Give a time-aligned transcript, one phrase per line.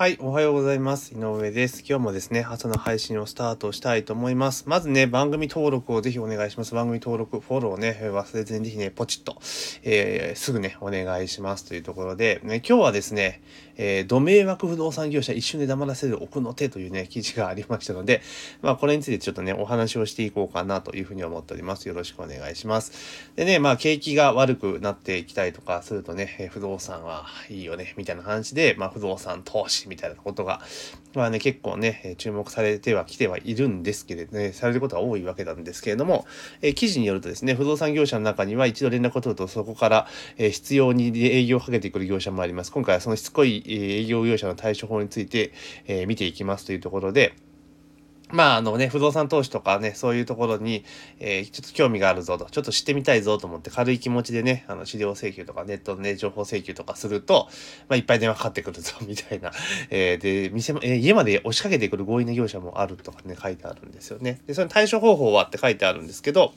[0.00, 1.12] はい、おはようございます。
[1.12, 1.84] 井上です。
[1.86, 4.64] 今日もですね、朝の配信をスタートしたいと思います。
[4.66, 6.74] まずね、番組登録をぜひお願いします。
[6.74, 9.36] 番組登録、フォローをね、忘れずにぜひね、ポチッと、
[9.82, 13.42] えー、すぐね、お願いしますというところで、ね、今日はですね、
[13.76, 18.22] えー、土迷惑不動産業者一瞬で黙らせる奥の手というね、記事がありましたので、
[18.62, 21.86] まあ、これについてちょっとね、お話をしていこうかなというふうに思っております。
[21.88, 23.32] よろしくお願いします。
[23.36, 30.62] でね、まあ、景気が悪くなっていきたいとかするとね、不動産はいいよね、みたいな話で、まあ、不動産投資みたいなことが、
[31.14, 36.26] まあね、結構ね、注目されてはきてはいるんですけれどね、されることが多いわけなんですけれども、
[36.62, 40.06] え記事によるとですね、不動産業者の中には一度連絡を取るとそこから、
[40.38, 42.72] え必要に営業をかけてくる業者もあります。
[42.72, 45.52] 今回はそのしつこい営業業者の対処法について、
[45.86, 47.34] え見ていきますというところで、
[48.32, 50.84] まあ、あのね、不動産投資とかね、そういうところに、
[51.18, 57.48] えー、ちょっと興味があるぞと、ちょっと知ってみたいぞと思って軽い気持ちでね、あの、資料請求とかネットのね、情報請求とかすると、
[57.88, 59.52] まあ、いっぱい電話かかってくるぞ、 みたいな。
[59.90, 64.40] えー、で、店も、えー、家まで押しかけてくる強引な業者もあるとかね、書いてあるんですよね。
[64.46, 66.52] で、その対処方法はって書いてあるんですけど、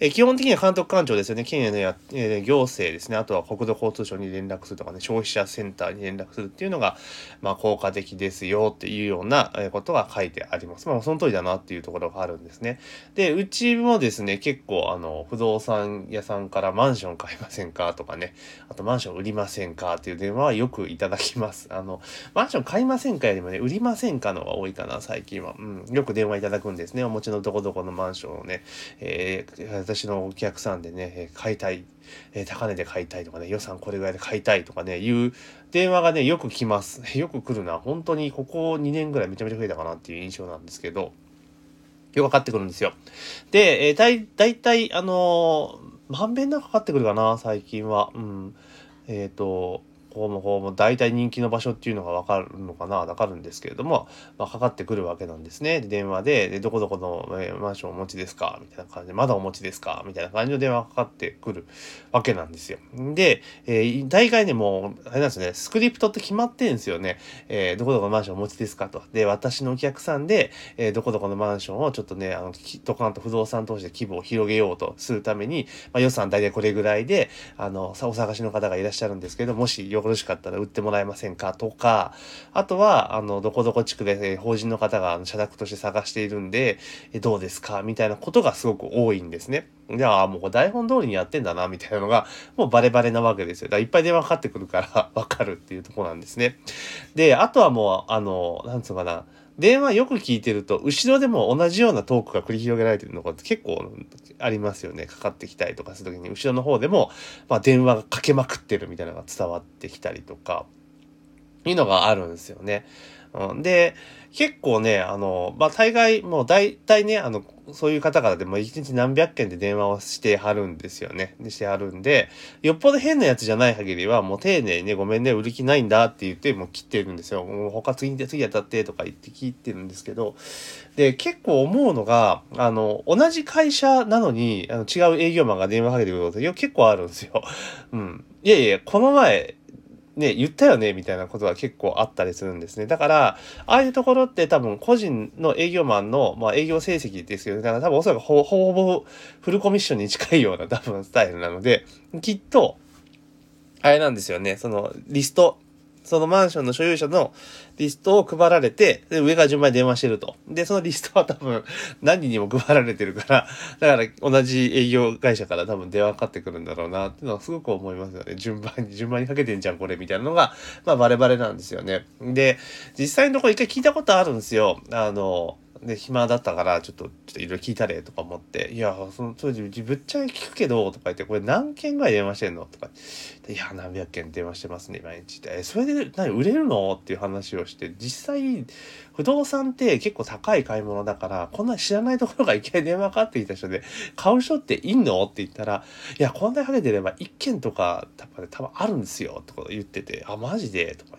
[0.00, 6.96] えー、基本的には監督官庁ですよね、県へのや、えー、行政ですね、あとは国土交通省に連絡するとかね、消費者センターに連絡するっていうのが、
[7.40, 10.88] まあ、効果的ですよっていうようなえことが書いてあります。
[10.88, 12.80] まあ、その通りだなっていうところがあるんですね。
[13.14, 18.34] で、うちもですね、結構あの、不動産屋さんからマンション買いませんかとかね、
[18.68, 21.68] あとマンション売りませんかっていう電話はよくいただきます。
[21.72, 22.00] あの、
[22.34, 25.54] マンション買いませんかよりもね、売りませんかのが多いかな、最近は。
[25.56, 27.04] うん、よく電話いただくんですね。
[27.04, 28.64] お持ちのどこどこのマンションをね、
[28.98, 31.84] えー、私のお客さんでね、買いたい。
[32.32, 35.32] えー、高値で買いたいとかね、予算これぐらいで買いたいとかね、いう
[35.70, 37.02] 電話がね、よく来ます。
[37.18, 37.78] よく来るな。
[37.78, 41.12] 本当にここ2年ぐらいめちゃめちゃ増えたかなっていう印象なんですけど、
[42.14, 42.92] よくかかってくるんですよ。
[43.50, 48.10] で、えー、だい、だいたい、あのー、まんべんなくかかってくるかな、最近は。
[48.14, 48.54] うん。
[49.08, 49.82] えっ、ー、と、
[50.16, 55.82] こうもこうも大体人気の場所っていうのがわかるのかなわかるんですけれども、まあ、かかってくるわけなんですね。
[55.82, 57.28] で電話でで、どこどこの、
[57.60, 58.58] マンションお持ちですか？
[58.62, 60.02] みたいな感じで、まだお持ちですか？
[60.06, 61.66] みたいな感じの電話がかかってくる
[62.12, 62.78] わけなんですよ。
[63.14, 67.18] で、えー、大概ね、もう、あれなんですね、スクリプトって決まってんですよね。
[67.48, 69.02] えー、どこどこのマンションお持ちですかと。
[69.12, 72.52] で、私のお客さんで、えー、どこどこのマンションをちょっとね、あの、
[72.84, 82.14] ドカンと不動産投資で規模を広げようとするために、まあ、予算大体これぐらいで、あの、お探しの方がいらっしゃるんですけど、もしよろしかったら売ってもらえませんかとか、
[82.52, 86.78] あとは、あの、どこどこ地区で、法人の方が社宅として探しているんで、
[87.20, 87.82] どうですか？
[87.82, 89.68] みたいなことがすごく多いんですね。
[89.90, 93.68] じゃあ、もう台本通りにやってんだな、みたいなのが、もうバレバレなわけですよ。
[93.68, 96.58] だからいっぱい電話かかってくるから わかるっていうとこなんですね。
[97.14, 99.24] で、あとはもう、あの、なんつうかな、
[99.58, 103.90] 電話よく聞いてると、後ろでも同じようなトークが繰り広げられてるのが結構
[104.38, 105.06] ありますよね。
[105.06, 107.10] かかってきたりとかするときに、後ろの方でも、
[107.48, 110.66] まあ、電話がかけまくってるみたいなのが伝わってきたりとか、
[111.64, 112.86] いうのがあるんですよね。
[113.36, 113.94] うん、で、
[114.32, 117.42] 結構ね、あの、まあ、大概、もう大体ね、あの、
[117.72, 121.36] そういう方からでも一日何百件で電話をしてはるんですよね。
[121.48, 122.28] してはるんで、
[122.62, 127.44] よっぽど変なやつじゃない限りは、もう丁寧にね、ごめんね、売る気ないんだって言って、もう切ってるんですよ。
[127.44, 130.36] もう他次に次当たってとか言って切ってるんですけど、
[130.96, 137.42] で、結構思うのが、あの、同じ会社なのに、あの違う営業マンが電話かけてくること結構あるんですよ。
[137.92, 138.24] うん。
[138.42, 139.55] いやいや、この前、
[140.16, 142.86] ね、言ったよねみたいなことが結構あったりするんですね。
[142.86, 149.04] だから、ああいうところって多分個人の営業マンの、まあ、営業成績ですよね、だから多分おそらくほぼほぼ
[149.42, 151.84] フルコミッションに近いような多分スタイルなので、
[152.22, 152.78] きっと、
[153.82, 155.58] あれなんですよね、そのリスト、
[156.06, 157.34] そのマンションの所有者の
[157.76, 160.36] リストを配られて、で、上から順番に電話してると。
[160.48, 161.64] で、そのリストは多分
[162.02, 163.46] 何人にも配られてるから、
[163.80, 168.34] だから同じ営業会社から多分電話かかってくるんだろうなっていうのはすごく思いますよね。
[168.36, 172.04] 順番に、順番にかけてんじゃん、これ、みたいなのが、まあバレバレなんですよね。
[172.20, 172.58] で、
[172.98, 174.80] 実際のところ一回聞いたことあるんですよ。
[174.90, 182.66] あの、で、暇だったから、ちょっと、ちょっといろいろ聞いたれとか思って、いや、その当時、ぶっちゃけ聞くけど、とか言って、これ何件ぐらい電話してんの？
[182.66, 182.90] とか、
[183.48, 185.50] いや、何百件電話してますね、毎日って。
[185.58, 186.98] え、それで何、売れるの？
[187.00, 188.66] っていう話をして、実際、
[189.14, 193.82] 不動産って結構高い買い物だから、こんな知らないところがいきなり電話かかってきた人で、
[194.16, 195.22] 買う人っていんの？
[195.24, 195.84] って言ったら、
[196.18, 200.94] いや、こんなにかけてれば1件とか、多分、多分あるんですよ、とか言ってて、あ、マジで？
[200.96, 201.18] とか。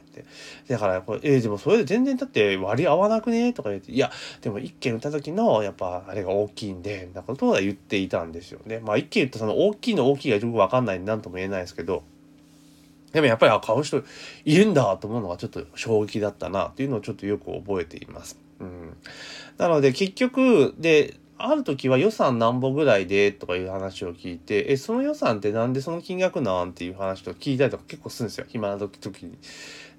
[0.67, 3.53] だから、これ、えー、でもそれで全然だって割り合わなくね？
[3.53, 4.11] とか言って、いや、
[4.41, 8.79] でも1件売った時の、やっぱ、あれが大きいんで、なことは言っていたんですよね。
[8.79, 12.03] まあ、1件言ったその大きいの大きいがよくわかんないんで、なんとも言えないですけど、
[13.11, 14.03] でもやっぱり、あ、買う人
[14.45, 18.37] いるんだと思うのがちょっと衝撃だったなっていうのをちょっとよく覚えています。
[18.59, 18.97] うん。
[19.57, 26.71] なので結局、で、ある時は予算何本ぐらいでとかいう話を聞いて、え、その予算ってなんでその金額なん？
[26.71, 28.45] っていう話と聞いたりとか結構するんですよ。
[28.47, 29.37] 暇な時時に。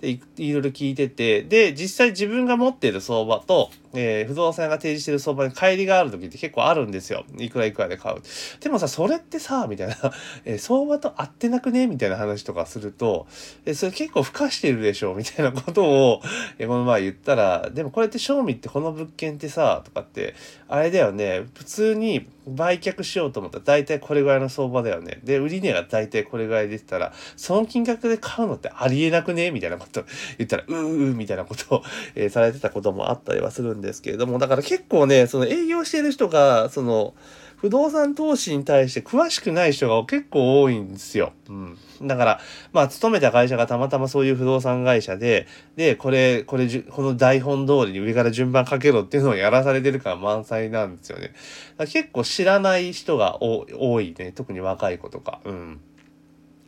[0.00, 7.25] で、いいろいろ聞いてて、で、実際自分が持っている相場と、えー、不動産屋が提示してる相場に乖離がある時って結構あるんですよ。
[7.38, 8.23] いくらいくらで買う。
[8.61, 9.96] でもさ、それってさ、みたいな、
[10.44, 13.26] えー、相場と合ってなくねみたいな話とかすると、
[13.64, 16.23] えー、それ結構付加してるでしょみたいなことを、
[16.58, 20.35] えー、この前言ったら、でもこれって賞味ってこの物件ってさ、とかって、
[20.69, 25.20] あれだよね、普通に売却しようと思ったら大体これぐらいの相場だよね。
[25.23, 30.05] で、売り値が大体これぐらい出てたら、その金額で買うのってありえなくねみたいなこと
[30.38, 31.82] 言ったら、うーうーみたいなことを、
[32.14, 37.14] えー、されてたこともあったりはするんんですけれども、だから結構ね、その営業してる人が、その、
[37.60, 41.32] 不動産投資に対して詳しくない人が結構多いんですよ。
[41.48, 41.78] うん。
[42.02, 42.40] だから、
[42.72, 51.32] まあ、勤めた会社がたまたまそういう不動産会社で、で、これ、これ、この台本通りに上から順番かけろっていうのをやらされてるから満載なんですよね。
[51.78, 54.30] 結構知らない人が多いね。
[54.30, 55.40] 特に若い子とか。
[55.44, 55.80] うん。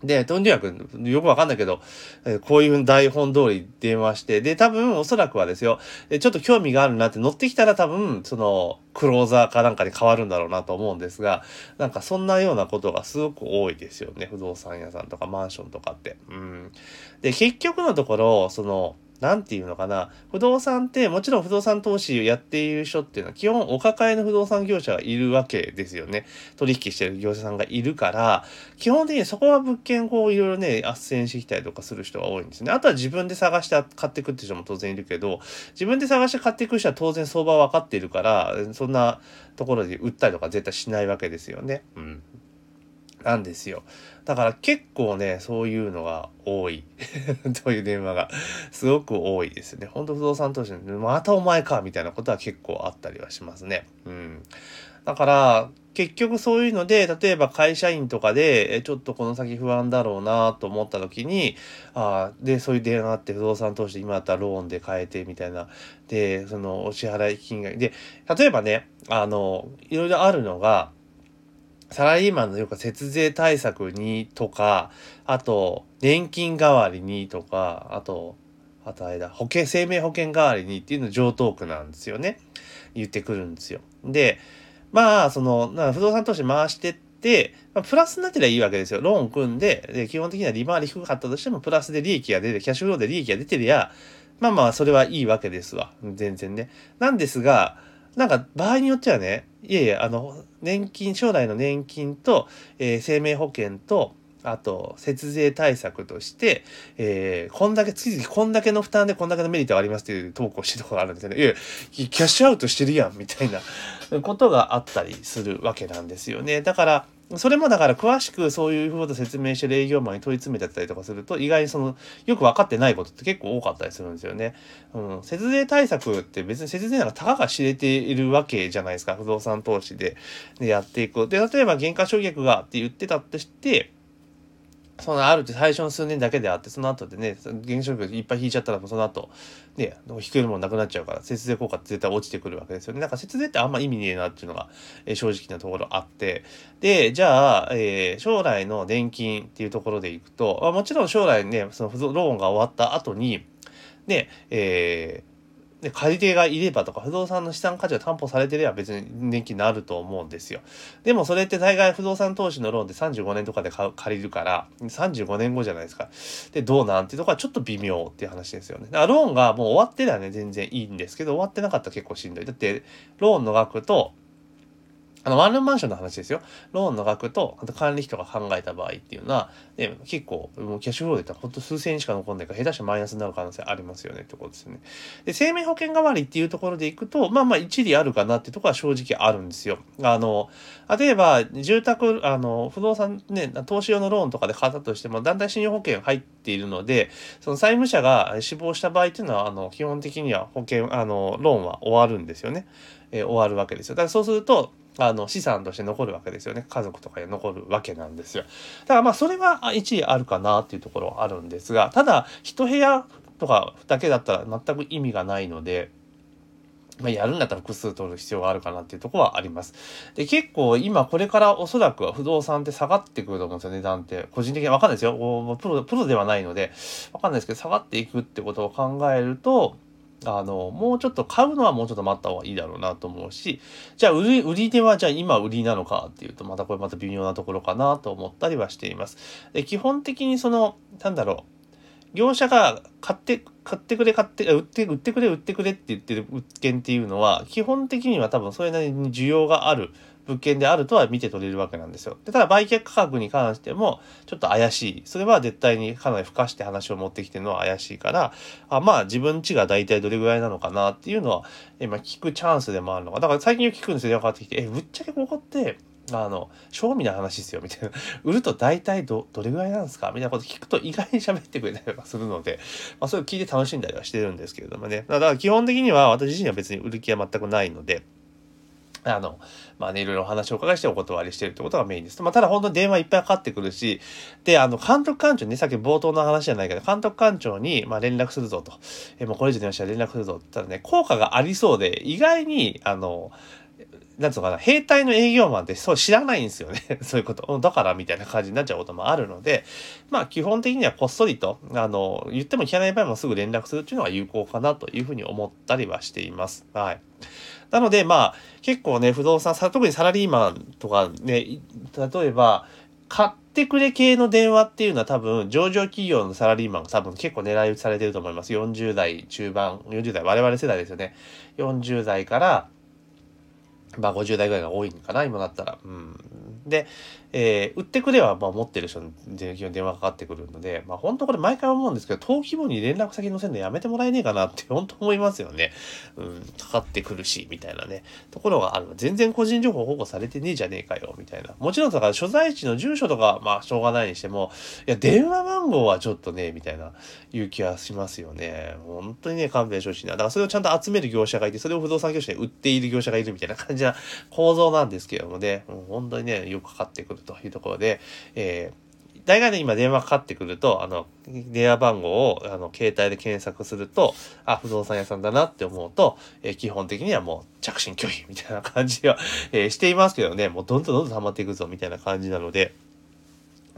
[0.03, 1.81] で、とにかく、よくわかんないけど、
[2.25, 11.43] えこういう台本通り電話して、で、多分おそらくはですよ、えちょっと興味があるなって乗ってきたら多分、その、クローザーかなんかに変わるんだろうなと思うんですが、
[11.77, 14.27] なんかそんなようなことがすごく多いですよね。
[14.31, 16.17] 不動産屋さんとかマンションとかって。
[16.31, 16.73] うん。
[17.21, 26.27] で、結局のところ、その、なんていうのかな、不動産ってもちろん不動産投資をやっている人っていうのは基本お抱えの不動産業者がいるわけですよね。
[26.57, 28.45] 取引してる業者さんがいるから、
[28.79, 32.73] 基本的にそこは物件をいろいろね、斡旋してきたりとかする人が多いんですね。
[32.73, 35.41] あとは自分で探して買っていくって人も当然いるけど、
[35.73, 39.21] 自分で探して買っていく人は当然相場分かっているから、そんな
[39.57, 41.85] ところで売ったりとか絶対しないわけですよね。
[41.95, 42.23] うん。
[43.23, 43.83] なんですよ。
[44.25, 46.85] だから結構ね、そういうのが多い。
[47.65, 48.29] という電話が
[48.71, 49.87] すごく多いですね。
[49.87, 53.87] ほんと不動産投資の、またお前かみたいなことは結構あったりはしますね。
[54.05, 54.43] うん。
[55.05, 61.57] だから、結局そういうので、例えば会社員とかで、えちょっとこの先不安だろうなと思った時に、
[61.95, 65.69] あで、そういう電話あって不動産投資今だったらローンで買えてみたいな。
[66.09, 67.93] で、そのお支払い金額で、
[68.39, 70.93] 例えばね、あの、いろいろあるのが、
[71.91, 74.91] サラリーマンのよく節税対策にとか、
[75.27, 78.37] あと、年金代わりにとか、あと、
[78.85, 82.39] あとあれだ、保険、生命保険代わりにっていうの上等句なんですよね。
[82.95, 83.81] 言ってくるんですよ。
[84.05, 84.39] で、
[84.93, 89.01] まあ、その、な不動産投資回してって、まあ、プラスになってりゃいいわけですよ。
[89.01, 93.93] ローン組んで、で、基本的には利回り低かったとしても、プラスで利益が出て、キャッシュフローで利益が出てりゃ、
[94.41, 95.93] まあまあ、それはいいわけですわ。
[96.03, 96.71] 全然ね。
[96.99, 97.77] なんですが、
[98.17, 102.49] なんか場合によってはね、いえいえ、あの、年金、将来の年金と、
[102.79, 106.65] えー、生命保険と、あと、節税対策として、
[106.97, 111.37] えー、こんだけ、月々こんだけの負担でこんだけのメリットがありますっていう投稿してるところがあるんですよね。
[111.37, 111.55] いや、
[111.93, 113.61] キャッシュアウトしてるやん、みたいな
[114.23, 116.63] ことがあったりするわけなんですよね。
[116.63, 121.97] だから、それもだから詳しくそういうこと説明して営業マンに問い詰めてたりとかすると意外にその
[122.27, 124.55] よく分かってないことって結構多かったりするんですよね。
[124.95, 130.17] うん、節税対策って別に節税なんかたかが知れているわけじゃないですか不動産投資で
[130.59, 131.29] でやっていく。
[131.29, 133.93] で例えば減価償却がって言ってたとして
[135.01, 137.37] そのあるって最初の数年だけであって、その後でね、
[137.67, 139.31] 原子力いっぱい引いちゃったら、その後、
[139.77, 143.01] ね、引けるものなくなっちゃうから、節税効果って絶対落ちてくるわけですよね。
[143.01, 144.69] だか節税ってあんま意味ねえなっていうのが、
[145.07, 146.45] えー、正直なところあって、
[146.81, 153.47] で、じゃあ、えー、将来の年金っていうところでいくと、まあ、もちろん将来ね、そのローンが終わった後に、
[154.07, 155.30] で、えー、
[155.81, 160.61] で、借り手がいればとか、不動産の資産価値が担保されてれば別に年金になると思うんですよ。
[161.05, 166.11] でもそれって大概不動産投資のローンで35年とかで借りるから、35年後じゃないですか。
[166.53, 168.87] で、どうなんていうところはちょっと微妙っていう話ですよね。
[168.91, 172.45] だからローンがもう終わってりゃね、全然いいんですけど、終わってなかったら結構しんどい。
[172.45, 172.83] だって、
[173.19, 174.13] ローンの額と、
[175.23, 176.41] あの、ワンルームマンションの話ですよ。
[176.73, 184.81] ローンの額と、あと管理費とか考えた場合っていうのは、ね、結構、もうキャッシュフローで言ったらほんと数千円しか残んないから、下手したらマイナスになる可能性ありますよねってことですよね。
[185.27, 189.79] で、生命保険代わりっていうところでいくと、まあまあ一理あるかなってところは正直あるんですよ。
[190.03, 190.49] あの、
[190.99, 197.11] 例えば、住宅、あの、不動産ね、投資用のローンとかで買ったとしても、団体信用保険入っているので、
[197.41, 202.67] その債務者が死亡した場合っていうのは、あの、基本的には保険、あの、ローンは終わるんですよね。
[203.13, 203.95] えー、終わるわけですよ。
[203.95, 204.73] だからそうすると、
[205.09, 208.45] あの資産として残るわけですよね家族とかに残るわけなんですよ
[208.83, 213.07] だからまあそれは一理あるかなっていうところはあるんですがただ一部屋
[213.39, 215.91] とかだけだったら全く意味がないので
[217.01, 219.75] まあ、やるんだったら複数取る必要があるかなっていうところはあります。
[220.15, 224.29] で、結構今これからおそらくは不動産って下がってくると思うんですよ、値段って。
[224.31, 225.57] 個人的にわかんないですよ。
[225.61, 226.73] プロ、プロではないので、
[227.13, 229.77] わかんないですけど、下がっていくってことを考えると、
[230.25, 233.61] あの、もうちょっと買うのはもうちょっと待った方がいいだろうなと思うし、
[233.97, 239.17] じゃあ売り、売り手はじゃあ今売りなのかっていうと、またこれまた微妙なところかなと思ったりはしています。
[239.53, 241.45] で基本的にその、なんだろ
[242.13, 249.91] う、業者が買って、買ってくれ、買って、売って、売ってくれ、売ってくれって言ってる物件っていうのは、基本的には多分それなりに需要がある
[250.31, 252.17] 物件であるとは見て取れるわけなんですよ。
[252.25, 255.03] で、ただ売却価格に関してもちょっと怪しい。
[255.05, 258.33] それは絶対にかなり付加して話を持ってきてるのは怪しいから、
[258.69, 261.45] あまあ自分ちが大体どれぐらいなのかなっていうのは、
[261.81, 263.21] 今聞くチャンスでもあるのか。
[263.21, 264.11] だから最近よく聞くんですよ。
[264.11, 265.79] 電話かってきて、え、ぶっちゃけここって、
[266.13, 267.91] あの、賞味の話ですよ、みたいな。
[268.25, 270.09] 売ると大体ど、どれぐらいなんですか？
[270.09, 272.59] みたいなこと聞くと意外に喋ってくれたりとかするので、
[272.99, 275.05] まあそれを聞いて楽しんだりはしてるんですけれどもね。
[275.07, 278.03] だから基本的には私自身は別に売る気は全くないので、
[279.05, 279.39] あの、
[279.79, 282.23] まあね、いろいろお話をお伺いしてお断りしてるってことがメインです。
[282.23, 284.01] まあ、ただ本当に電話いっぱいかかってくるし、
[284.45, 288.73] で、あの、監督官庁ね、さっき冒頭の話じゃないけど、監督官庁に、まあ、連絡するぞと。
[289.19, 293.31] え、もうこれ以上電話したら連絡するぞって言ったらね、効果がありそうで、意外に、あの、
[294.21, 296.83] なんつうかな、兵隊の営業マンってそう知らないんですよね。
[297.01, 297.59] そういうこと。
[297.59, 299.65] だからみたいな感じになっちゃうこともあるので、
[300.11, 306.67] まあ基本的にはこっそりと、あの、言っても聞かない場合もすぐ連絡するっていうのが有効かなというふうに思ったりはしています。
[306.75, 307.01] はい。
[307.71, 311.47] なので、まあ、結構ね、不動産、特にサラリーマンとかね、
[311.97, 312.67] 例えば、
[313.09, 318.53] 買ってくれ系の電話っていうのは多分、上場企業のサラリーマンが多分結構狙い撃ちされてると思います。
[318.53, 321.17] 40代中盤、40代、我々世代ですよね。
[321.57, 322.69] 40代から、
[323.99, 325.79] まあ50代ぐらいが多いんかな、今だったら。
[325.85, 326.17] うん。
[326.67, 326.87] で、
[327.33, 335.73] えー、売ってくれは、まあ持ってる人に電話かかってくるので、まあ本当これ毎回思うんですけど、登記簿に連絡先載せるのやめてもらえねえかなって 本当思いますよね。
[336.17, 338.89] うん、かかってくるし、みたいなね、ところがある。
[338.97, 341.55] 全然個人情報保護されてねえじゃねえかよ、みたいな。
[341.59, 344.51] もちろんだから所在地の住所とか、まあしょうがないにしても、
[344.87, 346.93] いや、電話番号はちょっとね、みたいな、
[347.33, 348.75] いう気はしますよね。
[348.87, 350.13] 本当にね、勘弁してほしいな。
[350.13, 353.95] だからそれをちゃんと集める業者がいて、それを不動産業者に売っている業者がいるみたいな感じな
[354.31, 358.01] 構造なんですけどもね、もう本当にね、よくかかってくるというところで、
[358.35, 358.91] えー
[359.25, 369.19] 大概ね、今電話かかってくると、あの、電話番号を、あの、携帯で検索すると、あ、不動産屋さんだなって思うと、えー、基本的にはもう着信拒否みたいな感じは、
[369.53, 372.75] えー、していますけどね、もうどんどんどんどん溜まっていくぞみたいな感じなので、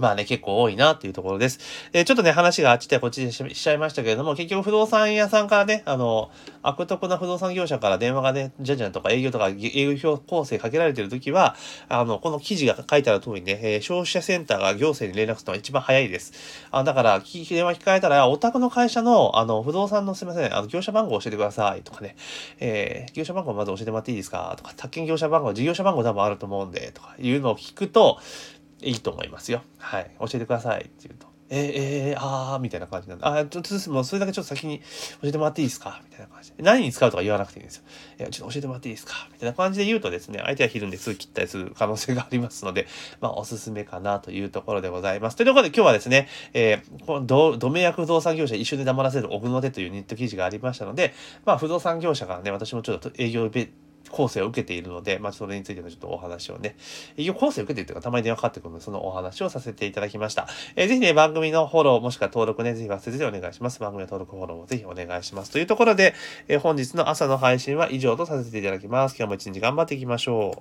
[0.03, 1.61] まあね、結構多いなっていうところです。
[1.93, 6.29] で、ちょっとね、話があっちでこっちでしちゃいましたけれども、結局不動産屋さんからね、あの、
[6.63, 11.55] 悪徳な不動産業者から電話がね、じゃじゃんとか営業とか営業構成かけられてるときは、
[11.89, 16.33] あの、この記事が書いてある通りね、えー、消費者センターが行政に連絡するのが一番早いです。
[16.73, 22.17] あだから、電話聞かれたら、お宅の会社の、あの、不動産のすいません、あの、業者番号教えてくださいとかね、
[22.59, 28.19] えー、業者番号まず教えてもらっていいですかとか、宅建業者番号、事業者番号多分あると思うんで、とかいうのを聞くと、
[28.83, 29.63] いいと思いますよ。
[29.79, 30.11] はい。
[30.19, 31.33] 教えてくださいって言うと。
[31.55, 31.73] えー、
[32.13, 33.25] えー、あー、みたいな感じなんで。
[33.27, 34.79] あ、ちょっと、もうそれだけちょっと先に
[35.21, 36.01] 教えてもらっていいですか？
[36.03, 36.63] みたいな感じで。
[36.63, 37.83] 何に使うとか言わなくていいんですよ。
[38.21, 39.29] いや、ちょっと教えてもらっていいですか？
[39.31, 42.87] みたいな感じで言うとですね、相手はひるんですぐ切ったりする可能性がありますので、
[43.21, 45.37] まあ、おすすめかなというところでございます。
[45.37, 51.13] というところで今日はですね、えー、このド、メ役不動産業者一緒に黙らせる奥の手というニット記事がありましたので、
[51.45, 53.51] まあ、不動産業者からね、私もちょっと営業
[54.13, 56.77] 構成を受けているので、まあ、それについてのちょっとお話をね、
[57.17, 60.47] 営業構成を受けているというか、たまに電話かかってくるので、そのお話をさせていただきました。
[60.77, 63.81] えー、ぜひね、番組のフォロー、もしくは登録ね、ぜひ忘れずにお願いします。
[63.81, 65.51] 番組の登録フォローもぜひお願いします。
[65.51, 66.15] というところで、
[66.49, 69.17] えー、本日の朝の配信は以上とさせていただきます。
[69.17, 70.61] 今日も一日頑張っていきましょう。